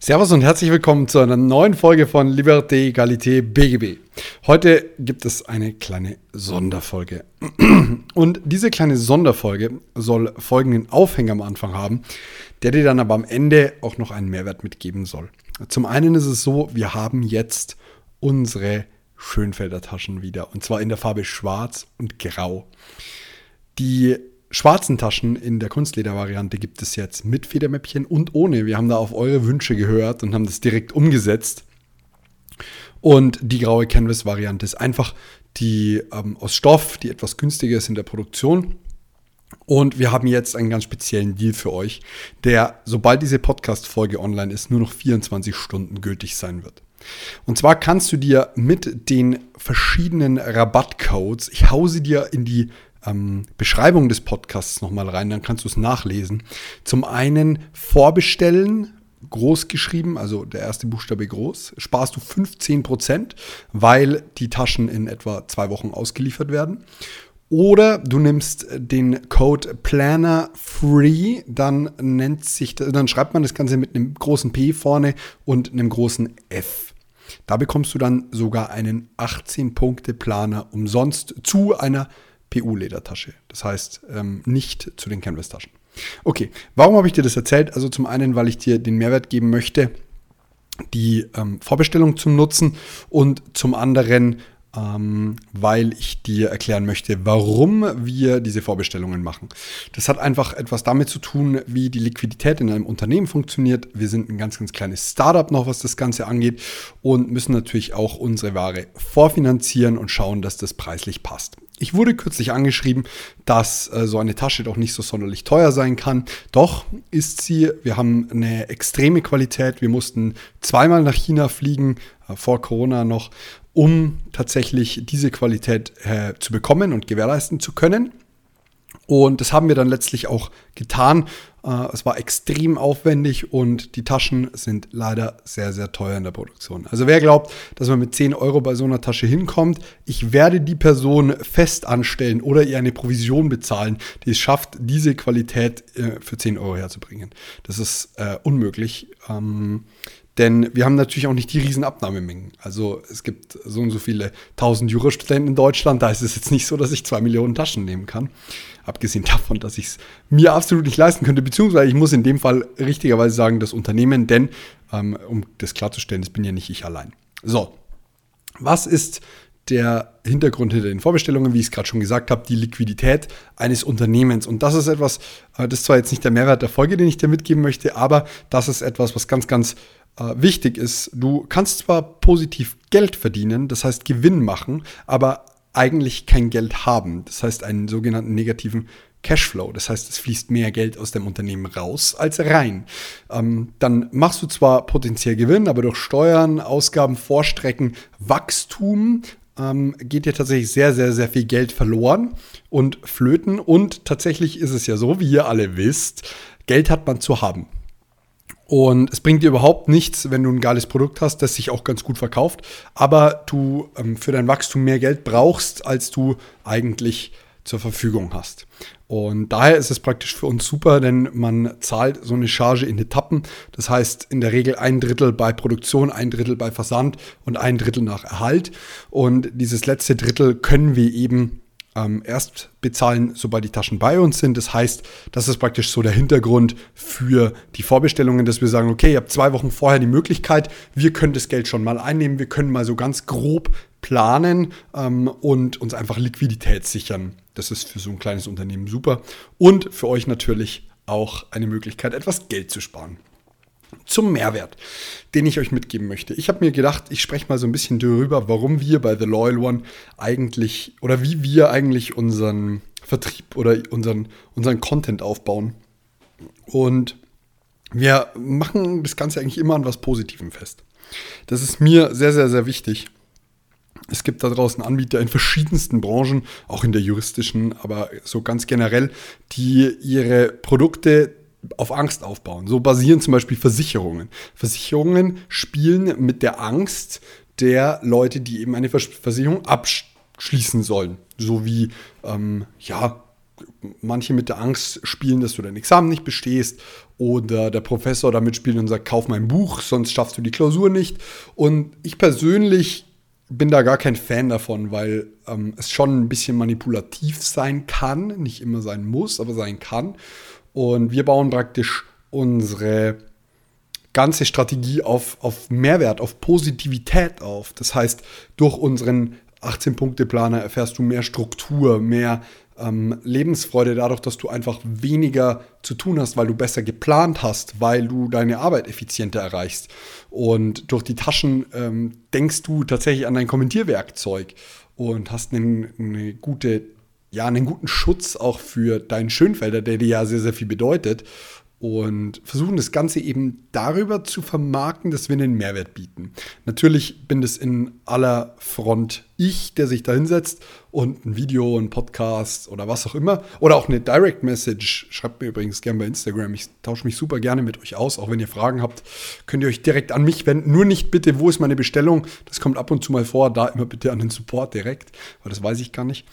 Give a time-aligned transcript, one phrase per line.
[0.00, 3.98] Servus und herzlich willkommen zu einer neuen Folge von Liberté, Egalité, BGB.
[4.46, 7.24] Heute gibt es eine kleine Sonderfolge.
[8.14, 12.02] Und diese kleine Sonderfolge soll folgenden Aufhänger am Anfang haben,
[12.62, 15.30] der dir dann aber am Ende auch noch einen Mehrwert mitgeben soll.
[15.66, 17.76] Zum einen ist es so, wir haben jetzt
[18.20, 18.84] unsere
[19.16, 20.52] Schönfelder Taschen wieder.
[20.52, 22.68] Und zwar in der Farbe Schwarz und Grau.
[23.80, 24.16] Die
[24.50, 28.66] schwarzen Taschen in der Kunstleder-Variante gibt es jetzt mit Federmäppchen und ohne.
[28.66, 31.64] Wir haben da auf eure Wünsche gehört und haben das direkt umgesetzt.
[33.00, 35.14] Und die graue Canvas-Variante ist einfach
[35.58, 38.76] die ähm, aus Stoff, die etwas günstiger ist in der Produktion.
[39.66, 42.00] Und wir haben jetzt einen ganz speziellen Deal für euch,
[42.44, 46.82] der, sobald diese Podcast-Folge online ist, nur noch 24 Stunden gültig sein wird.
[47.46, 52.70] Und zwar kannst du dir mit den verschiedenen Rabattcodes, ich hau sie dir in die
[53.08, 56.42] ähm, Beschreibung des Podcasts nochmal rein, dann kannst du es nachlesen.
[56.84, 58.94] Zum einen vorbestellen,
[59.30, 63.34] groß geschrieben, also der erste Buchstabe groß, sparst du 15%,
[63.72, 66.84] weil die Taschen in etwa zwei Wochen ausgeliefert werden.
[67.50, 73.78] Oder du nimmst den Code Planner Free, dann nennt sich, dann schreibt man das Ganze
[73.78, 75.14] mit einem großen P vorne
[75.46, 76.94] und einem großen F.
[77.46, 82.08] Da bekommst du dann sogar einen 18-Punkte-Planer umsonst zu einer
[82.50, 83.34] PU-Ledertasche.
[83.48, 85.70] Das heißt, ähm, nicht zu den Canvas-Taschen.
[86.24, 87.74] Okay, warum habe ich dir das erzählt?
[87.74, 89.90] Also zum einen, weil ich dir den Mehrwert geben möchte,
[90.94, 92.76] die ähm, Vorbestellung zum Nutzen
[93.08, 94.40] und zum anderen,
[94.76, 99.48] ähm, weil ich dir erklären möchte, warum wir diese Vorbestellungen machen.
[99.92, 103.88] Das hat einfach etwas damit zu tun, wie die Liquidität in einem Unternehmen funktioniert.
[103.94, 106.62] Wir sind ein ganz, ganz kleines Startup noch, was das Ganze angeht
[107.02, 111.56] und müssen natürlich auch unsere Ware vorfinanzieren und schauen, dass das preislich passt.
[111.78, 113.04] Ich wurde kürzlich angeschrieben,
[113.44, 116.24] dass äh, so eine Tasche doch nicht so sonderlich teuer sein kann.
[116.52, 117.70] Doch ist sie.
[117.82, 119.80] Wir haben eine extreme Qualität.
[119.80, 121.96] Wir mussten zweimal nach China fliegen,
[122.28, 123.30] äh, vor Corona noch,
[123.72, 128.12] um tatsächlich diese Qualität äh, zu bekommen und gewährleisten zu können.
[129.08, 131.24] Und das haben wir dann letztlich auch getan.
[131.64, 136.30] Äh, es war extrem aufwendig und die Taschen sind leider sehr, sehr teuer in der
[136.30, 136.86] Produktion.
[136.90, 140.60] Also wer glaubt, dass man mit 10 Euro bei so einer Tasche hinkommt, ich werde
[140.60, 146.20] die Person fest anstellen oder ihr eine Provision bezahlen, die es schafft, diese Qualität äh,
[146.20, 147.30] für 10 Euro herzubringen.
[147.62, 149.08] Das ist äh, unmöglich.
[149.30, 149.84] Ähm,
[150.38, 152.52] denn wir haben natürlich auch nicht die riesen Abnahmemengen.
[152.58, 156.00] Also es gibt so und so viele tausend Jurastudenten in Deutschland.
[156.00, 158.30] Da ist es jetzt nicht so, dass ich zwei Millionen Taschen nehmen kann.
[158.84, 159.98] Abgesehen davon, dass ich es
[160.30, 161.42] mir absolut nicht leisten könnte.
[161.42, 164.48] Beziehungsweise ich muss in dem Fall richtigerweise sagen, das Unternehmen, denn
[164.92, 167.12] ähm, um das klarzustellen, das bin ja nicht ich allein.
[167.42, 167.74] So,
[168.58, 169.20] was ist
[169.70, 173.84] der Hintergrund hinter den Vorbestellungen, wie ich es gerade schon gesagt habe, die Liquidität eines
[173.84, 174.46] Unternehmens.
[174.46, 175.18] Und das ist etwas,
[175.56, 177.96] äh, das ist zwar jetzt nicht der Mehrwert der Folge, den ich dir mitgeben möchte,
[177.96, 179.76] aber das ist etwas, was ganz, ganz
[180.18, 186.26] äh, wichtig ist, du kannst zwar positiv Geld verdienen, das heißt Gewinn machen, aber eigentlich
[186.26, 187.24] kein Geld haben.
[187.24, 188.88] Das heißt einen sogenannten negativen
[189.22, 189.72] Cashflow.
[189.72, 192.84] Das heißt, es fließt mehr Geld aus dem Unternehmen raus als rein.
[193.30, 199.22] Ähm, dann machst du zwar potenziell Gewinn, aber durch Steuern, Ausgaben, Vorstrecken, Wachstum
[199.58, 202.34] ähm, geht dir tatsächlich sehr, sehr, sehr viel Geld verloren
[202.70, 203.58] und flöten.
[203.58, 206.22] Und tatsächlich ist es ja so, wie ihr alle wisst,
[206.66, 207.66] Geld hat man zu haben.
[208.70, 211.84] Und es bringt dir überhaupt nichts, wenn du ein geiles Produkt hast, das sich auch
[211.84, 212.60] ganz gut verkauft,
[212.94, 217.32] aber du ähm, für dein Wachstum mehr Geld brauchst, als du eigentlich
[217.64, 218.66] zur Verfügung hast.
[219.06, 222.98] Und daher ist es praktisch für uns super, denn man zahlt so eine Charge in
[222.98, 223.42] Etappen.
[223.72, 227.78] Das heißt in der Regel ein Drittel bei Produktion, ein Drittel bei Versand und ein
[227.78, 228.70] Drittel nach Erhalt.
[229.08, 231.62] Und dieses letzte Drittel können wir eben
[231.98, 234.56] ähm, erst bezahlen, sobald die Taschen bei uns sind.
[234.56, 239.12] Das heißt, das ist praktisch so der Hintergrund für die Vorbestellungen, dass wir sagen, okay,
[239.12, 242.48] ihr habt zwei Wochen vorher die Möglichkeit, wir können das Geld schon mal einnehmen, wir
[242.48, 243.70] können mal so ganz grob
[244.00, 247.34] planen ähm, und uns einfach Liquidität sichern.
[247.54, 249.22] Das ist für so ein kleines Unternehmen super
[249.58, 253.18] und für euch natürlich auch eine Möglichkeit, etwas Geld zu sparen
[254.04, 254.76] zum Mehrwert,
[255.34, 256.34] den ich euch mitgeben möchte.
[256.34, 259.24] Ich habe mir gedacht, ich spreche mal so ein bisschen darüber, warum wir bei The
[259.24, 259.82] Loyal One
[260.16, 265.74] eigentlich oder wie wir eigentlich unseren Vertrieb oder unseren, unseren Content aufbauen.
[266.66, 267.16] Und
[267.92, 270.84] wir machen das Ganze eigentlich immer an was Positivem fest.
[271.46, 273.06] Das ist mir sehr, sehr, sehr wichtig.
[274.10, 278.66] Es gibt da draußen Anbieter in verschiedensten Branchen, auch in der juristischen, aber so ganz
[278.66, 279.10] generell,
[279.52, 281.34] die ihre Produkte
[281.76, 282.66] auf Angst aufbauen.
[282.66, 284.28] So basieren zum Beispiel Versicherungen.
[284.54, 287.20] Versicherungen spielen mit der Angst
[287.60, 291.18] der Leute, die eben eine Versicherung abschließen sollen.
[291.36, 291.90] So wie,
[292.22, 293.24] ähm, ja,
[294.00, 296.80] manche mit der Angst spielen, dass du dein Examen nicht bestehst
[297.16, 300.90] oder der Professor damit spielt und sagt, kauf mein Buch, sonst schaffst du die Klausur
[300.90, 301.18] nicht.
[301.56, 303.04] Und ich persönlich
[303.50, 308.28] bin da gar kein Fan davon, weil ähm, es schon ein bisschen manipulativ sein kann,
[308.42, 310.16] nicht immer sein muss, aber sein kann.
[310.72, 313.18] Und wir bauen praktisch unsere
[314.12, 317.72] ganze Strategie auf, auf Mehrwert, auf Positivität auf.
[317.72, 318.22] Das heißt,
[318.56, 322.42] durch unseren 18-Punkte-Planer erfährst du mehr Struktur, mehr
[322.78, 327.80] ähm, Lebensfreude dadurch, dass du einfach weniger zu tun hast, weil du besser geplant hast,
[327.80, 329.88] weil du deine Arbeit effizienter erreichst.
[330.30, 334.54] Und durch die Taschen ähm, denkst du tatsächlich an dein Kommentierwerkzeug
[334.96, 336.82] und hast einen, eine gute,
[337.30, 341.24] ja, einen guten Schutz auch für deinen Schönfelder, der dir ja sehr, sehr viel bedeutet
[341.80, 346.32] und versuchen das Ganze eben darüber zu vermarkten, dass wir einen Mehrwert bieten.
[346.66, 351.90] Natürlich bin das in aller Front ich, der sich da hinsetzt und ein Video, ein
[351.90, 355.06] Podcast oder was auch immer oder auch eine Direct Message.
[355.10, 356.52] Schreibt mir übrigens gerne bei Instagram.
[356.54, 358.18] Ich tausche mich super gerne mit euch aus.
[358.18, 359.04] Auch wenn ihr Fragen habt,
[359.46, 360.72] könnt ihr euch direkt an mich wenden.
[360.72, 362.26] Nur nicht bitte, wo ist meine Bestellung?
[362.46, 363.52] Das kommt ab und zu mal vor.
[363.52, 365.12] Da immer bitte an den Support direkt,
[365.44, 366.26] weil das weiß ich gar nicht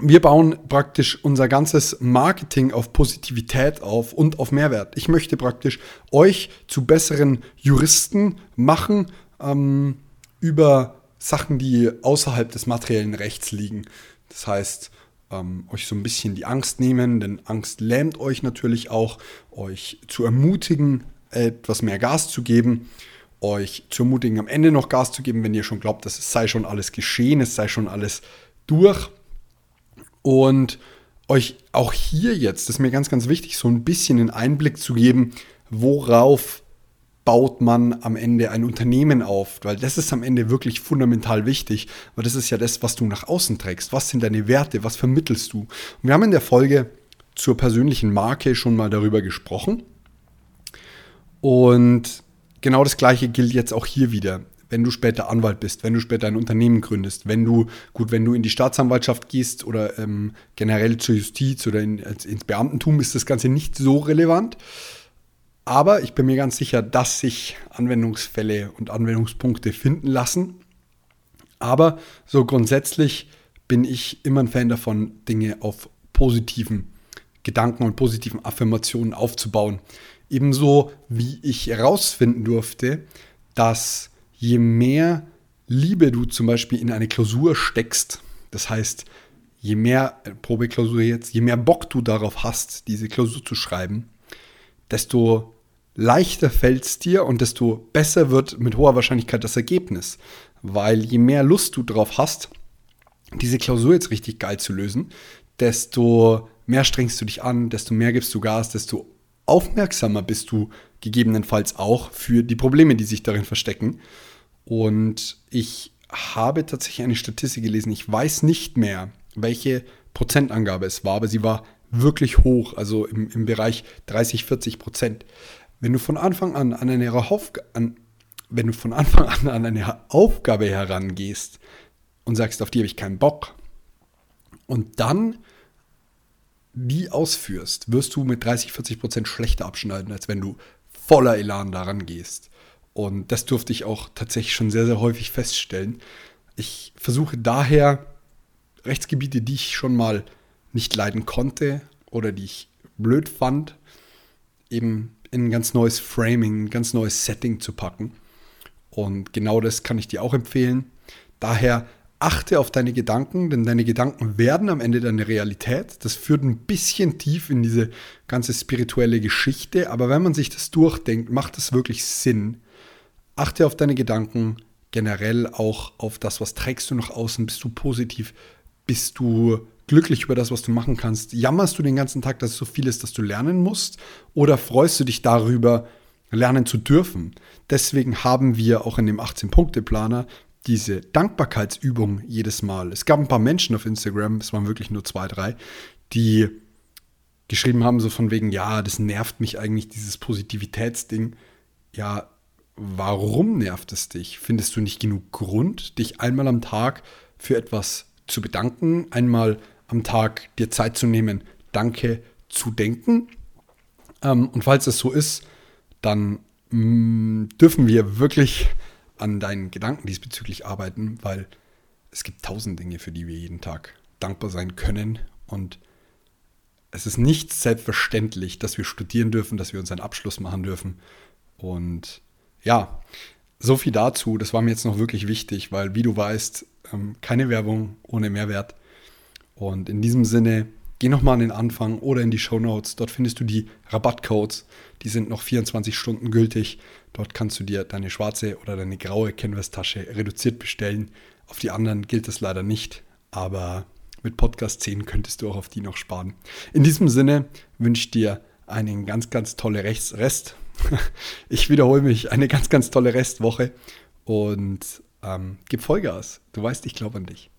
[0.00, 4.96] wir bauen praktisch unser ganzes Marketing auf Positivität auf und auf Mehrwert.
[4.96, 5.78] Ich möchte praktisch
[6.12, 9.06] euch zu besseren Juristen machen
[9.40, 9.96] ähm,
[10.40, 13.86] über Sachen, die außerhalb des materiellen Rechts liegen.
[14.28, 14.90] Das heißt,
[15.30, 19.18] ähm, euch so ein bisschen die Angst nehmen, denn Angst lähmt euch natürlich auch,
[19.50, 22.88] euch zu ermutigen, etwas mehr Gas zu geben,
[23.40, 26.32] euch zu ermutigen, am Ende noch Gas zu geben, wenn ihr schon glaubt, dass es
[26.32, 28.22] sei schon alles geschehen, es sei schon alles
[28.66, 29.10] durch
[30.22, 30.78] und
[31.28, 34.78] euch auch hier jetzt, das ist mir ganz, ganz wichtig, so ein bisschen einen Einblick
[34.78, 35.32] zu geben,
[35.70, 36.62] worauf
[37.24, 39.60] baut man am Ende ein Unternehmen auf?
[39.62, 43.04] Weil das ist am Ende wirklich fundamental wichtig, weil das ist ja das, was du
[43.04, 43.92] nach außen trägst.
[43.92, 44.82] Was sind deine Werte?
[44.82, 45.60] Was vermittelst du?
[45.60, 45.68] Und
[46.02, 46.90] wir haben in der Folge
[47.34, 49.82] zur persönlichen Marke schon mal darüber gesprochen.
[51.42, 52.22] Und
[52.62, 56.00] genau das Gleiche gilt jetzt auch hier wieder wenn du später Anwalt bist, wenn du
[56.00, 60.32] später ein Unternehmen gründest, wenn du, gut, wenn du in die Staatsanwaltschaft gehst oder ähm,
[60.56, 64.56] generell zur Justiz oder in, ins Beamtentum, ist das Ganze nicht so relevant.
[65.64, 70.54] Aber ich bin mir ganz sicher, dass sich Anwendungsfälle und Anwendungspunkte finden lassen.
[71.58, 73.28] Aber so grundsätzlich
[73.68, 76.92] bin ich immer ein Fan davon, Dinge auf positiven
[77.42, 79.80] Gedanken und positiven Affirmationen aufzubauen.
[80.30, 83.04] Ebenso wie ich herausfinden durfte,
[83.54, 85.26] dass je mehr
[85.66, 89.04] Liebe du zum Beispiel in eine Klausur steckst, das heißt,
[89.60, 94.08] je mehr Probeklausur jetzt, je mehr Bock du darauf hast, diese Klausur zu schreiben,
[94.90, 95.54] desto
[95.94, 100.16] leichter fällt es dir und desto besser wird mit hoher Wahrscheinlichkeit das Ergebnis.
[100.62, 102.48] Weil je mehr Lust du drauf hast,
[103.40, 105.10] diese Klausur jetzt richtig geil zu lösen,
[105.60, 109.06] desto mehr strengst du dich an, desto mehr gibst du Gas, desto
[109.48, 114.00] aufmerksamer bist du gegebenenfalls auch für die Probleme, die sich darin verstecken.
[114.64, 117.92] Und ich habe tatsächlich eine Statistik gelesen.
[117.92, 119.84] Ich weiß nicht mehr, welche
[120.14, 125.24] Prozentangabe es war, aber sie war wirklich hoch, also im, im Bereich 30, 40 Prozent.
[125.80, 127.12] Wenn du von Anfang an an eine,
[127.72, 127.96] an,
[128.50, 131.60] wenn du von Anfang an an eine Aufgabe herangehst
[132.24, 133.54] und sagst, auf die habe ich keinen Bock,
[134.68, 135.38] und dann
[136.86, 140.56] die ausführst, wirst du mit 30, 40 Prozent schlechter abschneiden, als wenn du
[140.90, 142.50] voller Elan daran gehst.
[142.92, 146.00] Und das durfte ich auch tatsächlich schon sehr, sehr häufig feststellen.
[146.56, 148.06] Ich versuche daher
[148.84, 150.24] Rechtsgebiete, die ich schon mal
[150.72, 151.80] nicht leiden konnte
[152.10, 153.76] oder die ich blöd fand,
[154.70, 158.12] eben in ein ganz neues Framing, ein ganz neues Setting zu packen.
[158.90, 160.90] Und genau das kann ich dir auch empfehlen.
[161.40, 161.86] Daher
[162.20, 166.04] achte auf deine Gedanken, denn deine Gedanken werden am Ende deine Realität.
[166.04, 167.90] Das führt ein bisschen tief in diese
[168.26, 172.58] ganze spirituelle Geschichte, aber wenn man sich das durchdenkt, macht es wirklich Sinn.
[173.36, 174.56] Achte auf deine Gedanken,
[174.90, 178.34] generell auch auf das, was trägst du nach außen, bist du positiv,
[178.86, 181.32] bist du glücklich über das, was du machen kannst.
[181.32, 183.98] Jammerst du den ganzen Tag, dass es so viel ist, dass du lernen musst?
[184.34, 185.86] Oder freust du dich darüber,
[186.30, 187.34] lernen zu dürfen?
[187.70, 190.26] Deswegen haben wir auch in dem 18-Punkte-Planer
[190.68, 192.92] diese Dankbarkeitsübung jedes Mal.
[192.92, 195.56] Es gab ein paar Menschen auf Instagram, es waren wirklich nur zwei, drei,
[196.12, 196.48] die
[197.48, 201.34] geschrieben haben, so von wegen, ja, das nervt mich eigentlich, dieses Positivitätsding.
[201.94, 202.28] Ja,
[202.76, 204.38] warum nervt es dich?
[204.38, 207.02] Findest du nicht genug Grund, dich einmal am Tag
[207.38, 213.28] für etwas zu bedanken, einmal am Tag dir Zeit zu nehmen, Danke zu denken?
[214.22, 215.44] Ähm, und falls es so ist,
[216.02, 218.68] dann mh, mm, dürfen wir wirklich
[219.20, 221.46] an deinen Gedanken diesbezüglich arbeiten, weil
[222.10, 225.18] es gibt tausend Dinge, für die wir jeden Tag dankbar sein können.
[225.46, 225.78] Und
[226.90, 230.98] es ist nicht selbstverständlich, dass wir studieren dürfen, dass wir unseren Abschluss machen dürfen.
[231.56, 232.22] Und
[232.62, 233.02] ja,
[233.58, 234.38] so viel dazu.
[234.38, 238.30] Das war mir jetzt noch wirklich wichtig, weil, wie du weißt, ähm, keine Werbung ohne
[238.30, 238.74] Mehrwert.
[239.54, 240.68] Und in diesem Sinne,
[240.98, 242.96] geh nochmal an den Anfang oder in die Show Notes.
[242.96, 244.66] Dort findest du die Rabattcodes.
[245.02, 246.78] Die sind noch 24 Stunden gültig.
[247.12, 251.10] Dort kannst du dir deine schwarze oder deine graue Canvas-Tasche reduziert bestellen.
[251.46, 253.86] Auf die anderen gilt das leider nicht, aber
[254.22, 256.34] mit Podcast 10 könntest du auch auf die noch sparen.
[256.72, 257.46] In diesem Sinne
[257.78, 260.54] wünsche ich dir einen ganz, ganz tolle Rest.
[261.48, 263.72] Ich wiederhole mich, eine ganz, ganz tolle Restwoche
[264.24, 266.40] und ähm, gib Vollgas.
[266.52, 267.50] Du weißt, ich glaube an dich.